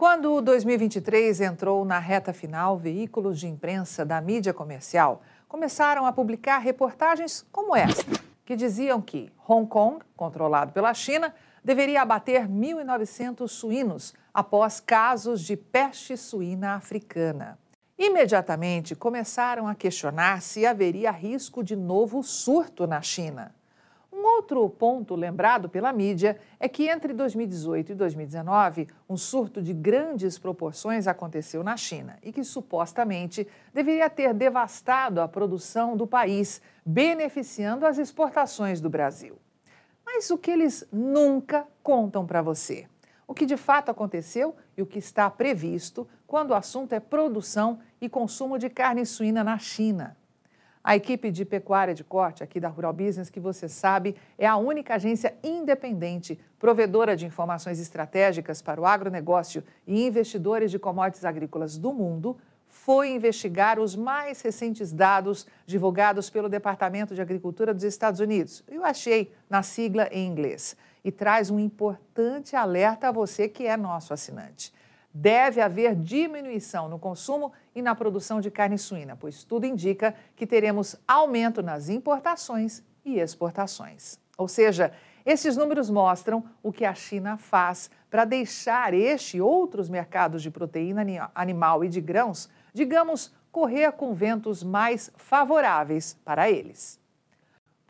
Quando 0.00 0.40
2023 0.40 1.42
entrou 1.42 1.84
na 1.84 1.98
reta 1.98 2.32
final, 2.32 2.78
veículos 2.78 3.38
de 3.38 3.46
imprensa 3.46 4.02
da 4.02 4.18
mídia 4.18 4.54
comercial 4.54 5.20
começaram 5.46 6.06
a 6.06 6.10
publicar 6.10 6.56
reportagens 6.56 7.46
como 7.52 7.76
esta, 7.76 8.10
que 8.46 8.56
diziam 8.56 9.02
que 9.02 9.30
Hong 9.46 9.68
Kong, 9.68 10.02
controlado 10.16 10.72
pela 10.72 10.94
China, 10.94 11.34
deveria 11.62 12.00
abater 12.00 12.48
1.900 12.48 13.46
suínos 13.46 14.14
após 14.32 14.80
casos 14.80 15.42
de 15.42 15.54
peste 15.54 16.16
suína 16.16 16.76
africana. 16.76 17.58
Imediatamente 17.98 18.96
começaram 18.96 19.68
a 19.68 19.74
questionar 19.74 20.40
se 20.40 20.64
haveria 20.64 21.10
risco 21.10 21.62
de 21.62 21.76
novo 21.76 22.22
surto 22.22 22.86
na 22.86 23.02
China. 23.02 23.54
Outro 24.40 24.66
ponto 24.70 25.14
lembrado 25.14 25.68
pela 25.68 25.92
mídia 25.92 26.38
é 26.58 26.66
que 26.66 26.88
entre 26.88 27.12
2018 27.12 27.92
e 27.92 27.94
2019, 27.94 28.88
um 29.06 29.14
surto 29.14 29.60
de 29.60 29.74
grandes 29.74 30.38
proporções 30.38 31.06
aconteceu 31.06 31.62
na 31.62 31.76
China 31.76 32.18
e 32.22 32.32
que 32.32 32.42
supostamente 32.42 33.46
deveria 33.74 34.08
ter 34.08 34.32
devastado 34.32 35.20
a 35.20 35.28
produção 35.28 35.94
do 35.94 36.06
país, 36.06 36.62
beneficiando 36.86 37.84
as 37.84 37.98
exportações 37.98 38.80
do 38.80 38.88
Brasil. 38.88 39.36
Mas 40.06 40.30
o 40.30 40.38
que 40.38 40.50
eles 40.50 40.88
nunca 40.90 41.66
contam 41.82 42.26
para 42.26 42.40
você? 42.40 42.86
O 43.26 43.34
que 43.34 43.44
de 43.44 43.58
fato 43.58 43.90
aconteceu 43.90 44.56
e 44.74 44.80
o 44.80 44.86
que 44.86 44.98
está 44.98 45.28
previsto 45.28 46.08
quando 46.26 46.52
o 46.52 46.54
assunto 46.54 46.94
é 46.94 46.98
produção 46.98 47.78
e 48.00 48.08
consumo 48.08 48.58
de 48.58 48.70
carne 48.70 49.04
suína 49.04 49.44
na 49.44 49.58
China. 49.58 50.16
A 50.82 50.96
equipe 50.96 51.30
de 51.30 51.44
pecuária 51.44 51.94
de 51.94 52.02
corte 52.02 52.42
aqui 52.42 52.58
da 52.58 52.68
Rural 52.68 52.94
Business, 52.94 53.28
que 53.28 53.38
você 53.38 53.68
sabe, 53.68 54.16
é 54.38 54.46
a 54.46 54.56
única 54.56 54.94
agência 54.94 55.34
independente, 55.44 56.38
provedora 56.58 57.14
de 57.14 57.26
informações 57.26 57.78
estratégicas 57.78 58.62
para 58.62 58.80
o 58.80 58.86
agronegócio 58.86 59.62
e 59.86 60.06
investidores 60.06 60.70
de 60.70 60.78
commodities 60.78 61.26
agrícolas 61.26 61.76
do 61.76 61.92
mundo, 61.92 62.36
foi 62.66 63.10
investigar 63.10 63.78
os 63.78 63.94
mais 63.94 64.40
recentes 64.40 64.90
dados 64.90 65.46
divulgados 65.66 66.30
pelo 66.30 66.48
Departamento 66.48 67.14
de 67.14 67.20
Agricultura 67.20 67.74
dos 67.74 67.84
Estados 67.84 68.20
Unidos. 68.20 68.64
Eu 68.66 68.82
achei 68.82 69.32
na 69.50 69.62
sigla 69.62 70.08
em 70.10 70.26
inglês. 70.26 70.76
E 71.04 71.10
traz 71.10 71.50
um 71.50 71.58
importante 71.58 72.56
alerta 72.56 73.08
a 73.08 73.12
você 73.12 73.48
que 73.48 73.66
é 73.66 73.76
nosso 73.76 74.14
assinante 74.14 74.72
deve 75.12 75.60
haver 75.60 75.94
diminuição 75.96 76.88
no 76.88 76.98
consumo 76.98 77.52
e 77.74 77.82
na 77.82 77.94
produção 77.94 78.40
de 78.40 78.50
carne 78.50 78.78
suína, 78.78 79.16
pois 79.16 79.44
tudo 79.44 79.66
indica 79.66 80.14
que 80.36 80.46
teremos 80.46 80.96
aumento 81.06 81.62
nas 81.62 81.88
importações 81.88 82.82
e 83.04 83.18
exportações. 83.18 84.18
Ou 84.36 84.48
seja, 84.48 84.92
esses 85.24 85.56
números 85.56 85.90
mostram 85.90 86.44
o 86.62 86.72
que 86.72 86.84
a 86.84 86.94
China 86.94 87.36
faz 87.36 87.90
para 88.10 88.24
deixar 88.24 88.94
este 88.94 89.36
e 89.36 89.40
outros 89.40 89.88
mercados 89.88 90.42
de 90.42 90.50
proteína 90.50 91.30
animal 91.34 91.84
e 91.84 91.88
de 91.88 92.00
grãos, 92.00 92.48
digamos, 92.72 93.32
correr 93.52 93.92
com 93.92 94.14
ventos 94.14 94.62
mais 94.62 95.10
favoráveis 95.16 96.18
para 96.24 96.50
eles. 96.50 96.99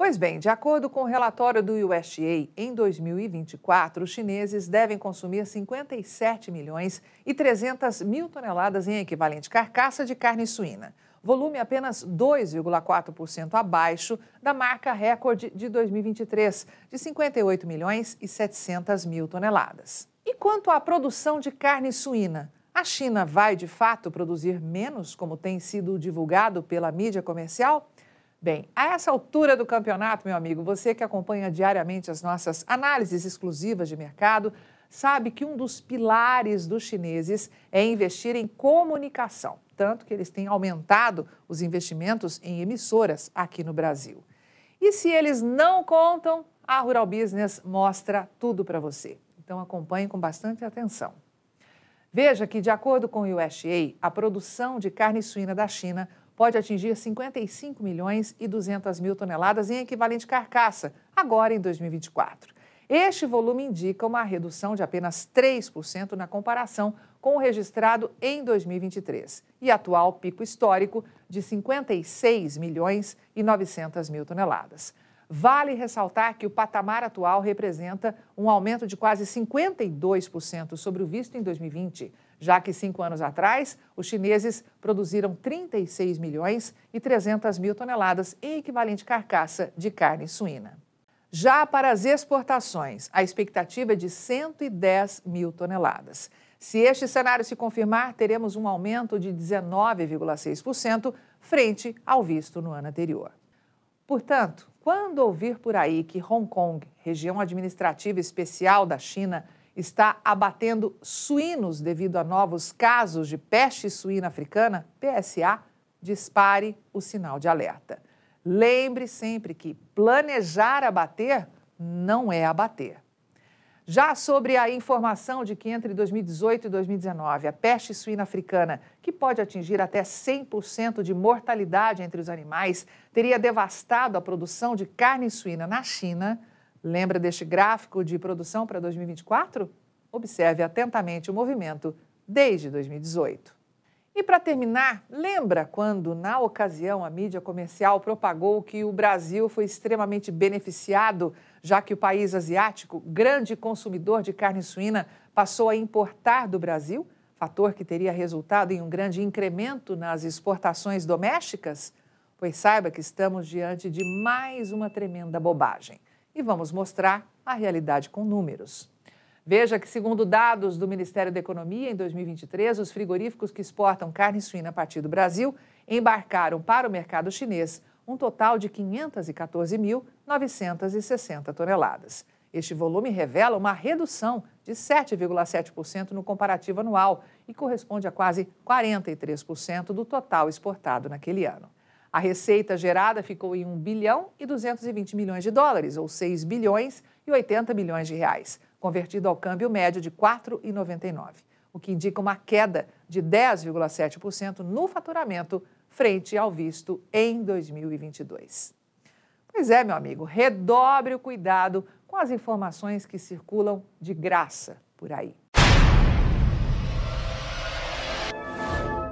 Pois 0.01 0.17
bem, 0.17 0.39
de 0.39 0.49
acordo 0.49 0.89
com 0.89 1.03
o 1.03 1.07
relatório 1.07 1.63
do 1.63 1.75
USDA, 1.75 2.49
em 2.57 2.75
2024, 2.75 4.03
os 4.03 4.09
chineses 4.09 4.67
devem 4.67 4.97
consumir 4.97 5.45
57 5.45 6.51
milhões 6.51 7.03
e 7.27 7.35
300 7.35 8.01
mil 8.01 8.27
toneladas 8.27 8.89
em 8.89 8.97
equivalente 8.97 9.51
carcaça 9.51 10.07
de 10.07 10.15
carne 10.15 10.47
suína, 10.47 10.95
volume 11.23 11.59
apenas 11.59 12.03
2,4% 12.03 13.53
abaixo 13.53 14.19
da 14.43 14.55
marca 14.55 14.95
recorde 14.95 15.53
de 15.55 15.69
2023, 15.69 16.67
de 16.91 16.99
58 16.99 17.67
milhões 17.67 18.17
e 18.23 18.27
700 18.27 19.05
mil 19.05 19.29
toneladas. 19.29 20.09
E 20.25 20.33
quanto 20.33 20.71
à 20.71 20.81
produção 20.81 21.39
de 21.39 21.51
carne 21.51 21.93
suína, 21.93 22.51
a 22.73 22.85
China 22.85 23.27
vai 23.27 23.55
de 23.55 23.69
fato 23.69 24.11
produzir 24.11 24.59
menos, 24.59 25.15
como 25.15 25.37
tem 25.37 25.61
sido 25.61 25.99
divulgado 25.99 26.63
pela 26.63 26.91
mídia 26.91 27.21
comercial? 27.21 27.90
Bem, 28.43 28.71
a 28.75 28.95
essa 28.95 29.11
altura 29.11 29.55
do 29.55 29.67
campeonato, 29.67 30.27
meu 30.27 30.35
amigo, 30.35 30.63
você 30.63 30.95
que 30.95 31.05
acompanha 31.05 31.51
diariamente 31.51 32.11
as 32.11 32.23
nossas 32.23 32.65
análises 32.67 33.27
exclusivas 33.27 33.87
de 33.87 33.99
mercado, 33.99 34.51
sabe 34.89 35.31
que 35.31 35.45
um 35.45 35.59
dos 35.59 35.79
pilares 35.79 36.67
dos 36.67 36.83
chineses 36.83 37.51
é 37.71 37.85
investir 37.85 38.37
em 38.37 38.47
comunicação, 38.47 39.59
tanto 39.77 40.07
que 40.07 40.15
eles 40.15 40.31
têm 40.31 40.47
aumentado 40.47 41.29
os 41.47 41.61
investimentos 41.61 42.41
em 42.43 42.63
emissoras 42.63 43.31
aqui 43.35 43.63
no 43.63 43.75
Brasil. 43.75 44.25
E 44.81 44.91
se 44.91 45.11
eles 45.11 45.43
não 45.43 45.85
contam, 45.85 46.47
a 46.67 46.81
Rural 46.81 47.05
Business 47.05 47.61
mostra 47.63 48.27
tudo 48.39 48.65
para 48.65 48.81
você. 48.81 49.19
Então 49.39 49.61
acompanhe 49.61 50.09
com 50.09 50.19
bastante 50.19 50.65
atenção. 50.65 51.13
Veja 52.11 52.47
que, 52.47 52.63
de 52.63 52.71
acordo 52.71 53.07
com 53.07 53.21
o 53.21 53.37
USDA, 53.37 53.97
a 54.01 54.11
produção 54.11 54.79
de 54.79 54.91
carne 54.91 55.23
suína 55.23 55.55
da 55.55 55.69
China 55.69 56.09
pode 56.41 56.57
atingir 56.57 56.97
55 56.97 57.83
milhões 57.83 58.35
e 58.41 58.49
200 58.49 58.99
mil 58.99 59.15
toneladas 59.15 59.69
em 59.69 59.81
equivalente 59.81 60.27
carcaça, 60.27 60.91
agora 61.15 61.53
em 61.53 61.61
2024. 61.61 62.55
Este 62.89 63.27
volume 63.27 63.65
indica 63.65 64.07
uma 64.07 64.23
redução 64.23 64.75
de 64.75 64.83
apenas 64.83 65.29
3% 65.35 66.13
na 66.13 66.27
comparação 66.27 66.95
com 67.21 67.37
o 67.37 67.39
registrado 67.39 68.11
em 68.23 68.43
2023 68.43 69.45
e 69.61 69.71
atual 69.71 70.15
pico 70.15 70.43
histórico 70.43 71.05
de 71.29 71.43
56 71.43 72.57
milhões 72.57 73.19
e 73.37 73.43
900 73.43 74.09
mil 74.09 74.25
toneladas. 74.25 74.95
Vale 75.33 75.75
ressaltar 75.75 76.37
que 76.37 76.45
o 76.45 76.51
patamar 76.51 77.05
atual 77.05 77.41
representa 77.41 78.17
um 78.37 78.51
aumento 78.51 78.85
de 78.85 78.97
quase 78.97 79.23
52% 79.23 80.77
sobre 80.77 81.05
o 81.05 81.07
visto 81.07 81.37
em 81.37 81.43
2020, 81.43 82.13
já 82.41 82.61
que 82.61 82.73
cinco 82.73 83.01
anos 83.01 83.23
atrás, 83.23 83.79
os 83.95 84.09
chineses 84.09 84.65
produziram 84.81 85.37
36 85.37 86.19
milhões 86.19 86.75
e 86.93 86.99
300 86.99 87.61
mil 87.61 87.77
toneladas 87.77 88.37
em 88.43 88.59
equivalente 88.59 89.05
carcaça 89.05 89.73
de 89.77 89.89
carne 89.89 90.27
suína. 90.27 90.77
Já 91.31 91.65
para 91.65 91.93
as 91.93 92.05
exportações, 92.05 93.09
a 93.13 93.23
expectativa 93.23 93.93
é 93.93 93.97
de 93.97 94.11
110 94.11 95.23
mil 95.25 95.53
toneladas. 95.53 96.29
Se 96.59 96.79
este 96.79 97.07
cenário 97.07 97.45
se 97.45 97.55
confirmar, 97.55 98.15
teremos 98.15 98.57
um 98.57 98.67
aumento 98.67 99.17
de 99.17 99.33
19,6% 99.33 101.15
frente 101.39 101.95
ao 102.05 102.21
visto 102.21 102.61
no 102.61 102.73
ano 102.73 102.89
anterior. 102.89 103.31
Portanto, 104.09 104.70
quando 104.81 105.19
ouvir 105.19 105.59
por 105.59 105.77
aí 105.77 106.03
que 106.03 106.21
Hong 106.21 106.47
Kong, 106.47 106.87
região 106.99 107.39
administrativa 107.39 108.19
especial 108.19 108.87
da 108.87 108.99
China, 108.99 109.45
está 109.77 110.21
abatendo 110.25 110.97
suínos 111.03 111.81
devido 111.81 112.17
a 112.17 112.25
novos 112.25 112.73
casos 112.73 113.29
de 113.29 113.39
peste 113.39 113.89
suína 113.89 114.29
africana, 114.29 114.87
PSA, 114.99 115.63
dispare 116.03 116.77
o 116.93 117.01
sinal 117.01 117.39
de 117.39 117.47
alerta. 117.47 118.03
Lembre 118.45 119.07
sempre 119.07 119.55
que 119.55 119.75
planejar 119.95 120.83
abater 120.83 121.47
não 121.79 122.33
é 122.33 122.45
abater. 122.45 122.99
Já 123.87 124.15
sobre 124.15 124.57
a 124.57 124.71
informação 124.71 125.45
de 125.45 125.57
que 125.57 125.69
entre 125.69 125.93
2018 125.95 126.67
e 126.67 126.71
2019 126.71 127.49
a 127.49 127.53
peste 127.53 127.93
suína 127.93 128.23
africana, 128.23 128.81
que 129.03 129.11
pode 129.11 129.41
atingir 129.41 129.81
até 129.81 130.03
100% 130.03 131.03
de 131.03 131.13
mortalidade 131.13 132.03
entre 132.03 132.21
os 132.21 132.29
animais, 132.29 132.87
teria 133.13 133.39
devastado 133.39 134.17
a 134.17 134.21
produção 134.21 134.77
de 134.77 134.87
carne 134.87 135.31
suína 135.31 135.67
na 135.67 135.83
China, 135.83 136.39
Lembra 136.83 137.19
deste 137.19 137.45
gráfico 137.45 138.03
de 138.03 138.19
produção 138.19 138.67
para 138.67 138.81
2024? 138.81 139.71
Observe 140.11 140.63
atentamente 140.63 141.31
o 141.31 141.35
movimento 141.35 141.95
desde 142.27 142.71
2018. 142.71 143.60
E 144.15 144.23
para 144.25 144.41
terminar, 144.41 145.05
lembra 145.09 145.65
quando, 145.65 146.15
na 146.15 146.41
ocasião, 146.41 147.05
a 147.05 147.09
mídia 147.09 147.41
comercial 147.41 148.01
propagou 148.01 148.61
que 148.61 148.83
o 148.83 148.93
Brasil 148.93 149.49
foi 149.49 149.65
extremamente 149.65 150.33
beneficiado, 150.33 151.33
já 151.63 151.81
que 151.81 151.95
o 151.95 151.97
país 151.97 152.35
asiático, 152.35 153.01
grande 153.07 153.55
consumidor 153.55 154.23
de 154.23 154.33
carne 154.33 154.63
suína, 154.63 155.07
passou 155.33 155.69
a 155.69 155.77
importar 155.77 156.49
do 156.49 156.59
Brasil, 156.59 157.07
fator 157.37 157.73
que 157.73 157.85
teria 157.85 158.13
resultado 158.13 158.73
em 158.73 158.83
um 158.83 158.91
grande 158.91 159.23
incremento 159.23 159.97
nas 159.97 160.25
exportações 160.25 161.07
domésticas? 161.07 161.93
Pois 162.37 162.57
saiba 162.57 162.91
que 162.91 163.01
estamos 163.01 163.47
diante 163.47 163.89
de 163.89 164.05
mais 164.23 164.73
uma 164.73 164.91
tremenda 164.91 165.39
bobagem 165.39 166.01
e 166.35 166.43
vamos 166.43 166.73
mostrar 166.73 167.27
a 167.47 167.55
realidade 167.55 168.11
com 168.11 168.25
números. 168.25 168.91
Veja 169.45 169.79
que, 169.79 169.89
segundo 169.89 170.27
dados 170.27 170.77
do 170.77 170.87
Ministério 170.87 171.33
da 171.33 171.41
Economia, 171.41 171.91
em 171.91 171.97
2023, 171.97 172.79
os 172.79 172.93
frigoríficos 172.93 173.51
que 173.51 173.63
exportam 173.63 174.13
carne 174.13 174.41
suína 174.41 174.69
a 174.69 174.73
partir 174.73 175.01
do 175.01 175.09
Brasil 175.09 175.55
embarcaram 175.89 176.61
para 176.61 176.87
o 176.87 176.91
mercado 176.91 177.31
chinês 177.31 177.83
um 178.07 178.17
total 178.17 178.59
de 178.59 178.69
514.960 178.69 181.55
toneladas. 181.55 182.27
Este 182.53 182.75
volume 182.75 183.09
revela 183.11 183.57
uma 183.57 183.73
redução 183.73 184.43
de 184.65 184.73
7,7% 184.73 186.11
no 186.11 186.23
comparativo 186.23 186.81
anual 186.81 187.23
e 187.47 187.55
corresponde 187.55 188.09
a 188.09 188.13
quase 188.13 188.49
43% 188.67 189.93
do 189.93 190.05
total 190.05 190.49
exportado 190.49 191.09
naquele 191.09 191.47
ano. 191.47 191.71
A 192.13 192.19
receita 192.19 192.77
gerada 192.77 193.23
ficou 193.23 193.55
em 193.55 193.65
1 193.65 193.79
bilhão 193.79 194.31
e 194.39 194.45
220 194.45 195.15
milhões 195.15 195.45
de 195.45 195.53
dólares, 195.53 195.97
ou 195.97 196.09
6 196.09 196.43
bilhões 196.43 197.05
e 197.25 197.31
80 197.31 197.73
milhões 197.73 198.09
de 198.09 198.17
reais, 198.17 198.59
convertido 198.81 199.29
ao 199.29 199.37
câmbio 199.37 199.71
médio 199.71 200.01
de 200.01 200.11
4,99. 200.11 201.45
o 201.73 201.79
que 201.79 201.93
indica 201.93 202.21
uma 202.21 202.35
queda 202.35 202.89
de 203.09 203.23
10,7% 203.23 204.59
no 204.59 204.89
faturamento 204.89 205.63
frente 205.89 206.37
ao 206.37 206.51
visto 206.51 207.01
em 207.13 207.45
2022. 207.45 208.75
Pois 209.47 209.71
é, 209.71 209.85
meu 209.85 209.95
amigo, 209.95 210.25
redobre 210.25 211.15
o 211.15 211.19
cuidado 211.19 211.87
com 212.09 212.17
as 212.17 212.33
informações 212.33 213.07
que 213.07 213.19
circulam 213.19 213.85
de 214.01 214.15
graça 214.15 214.79
por 214.97 215.13
aí. 215.13 215.37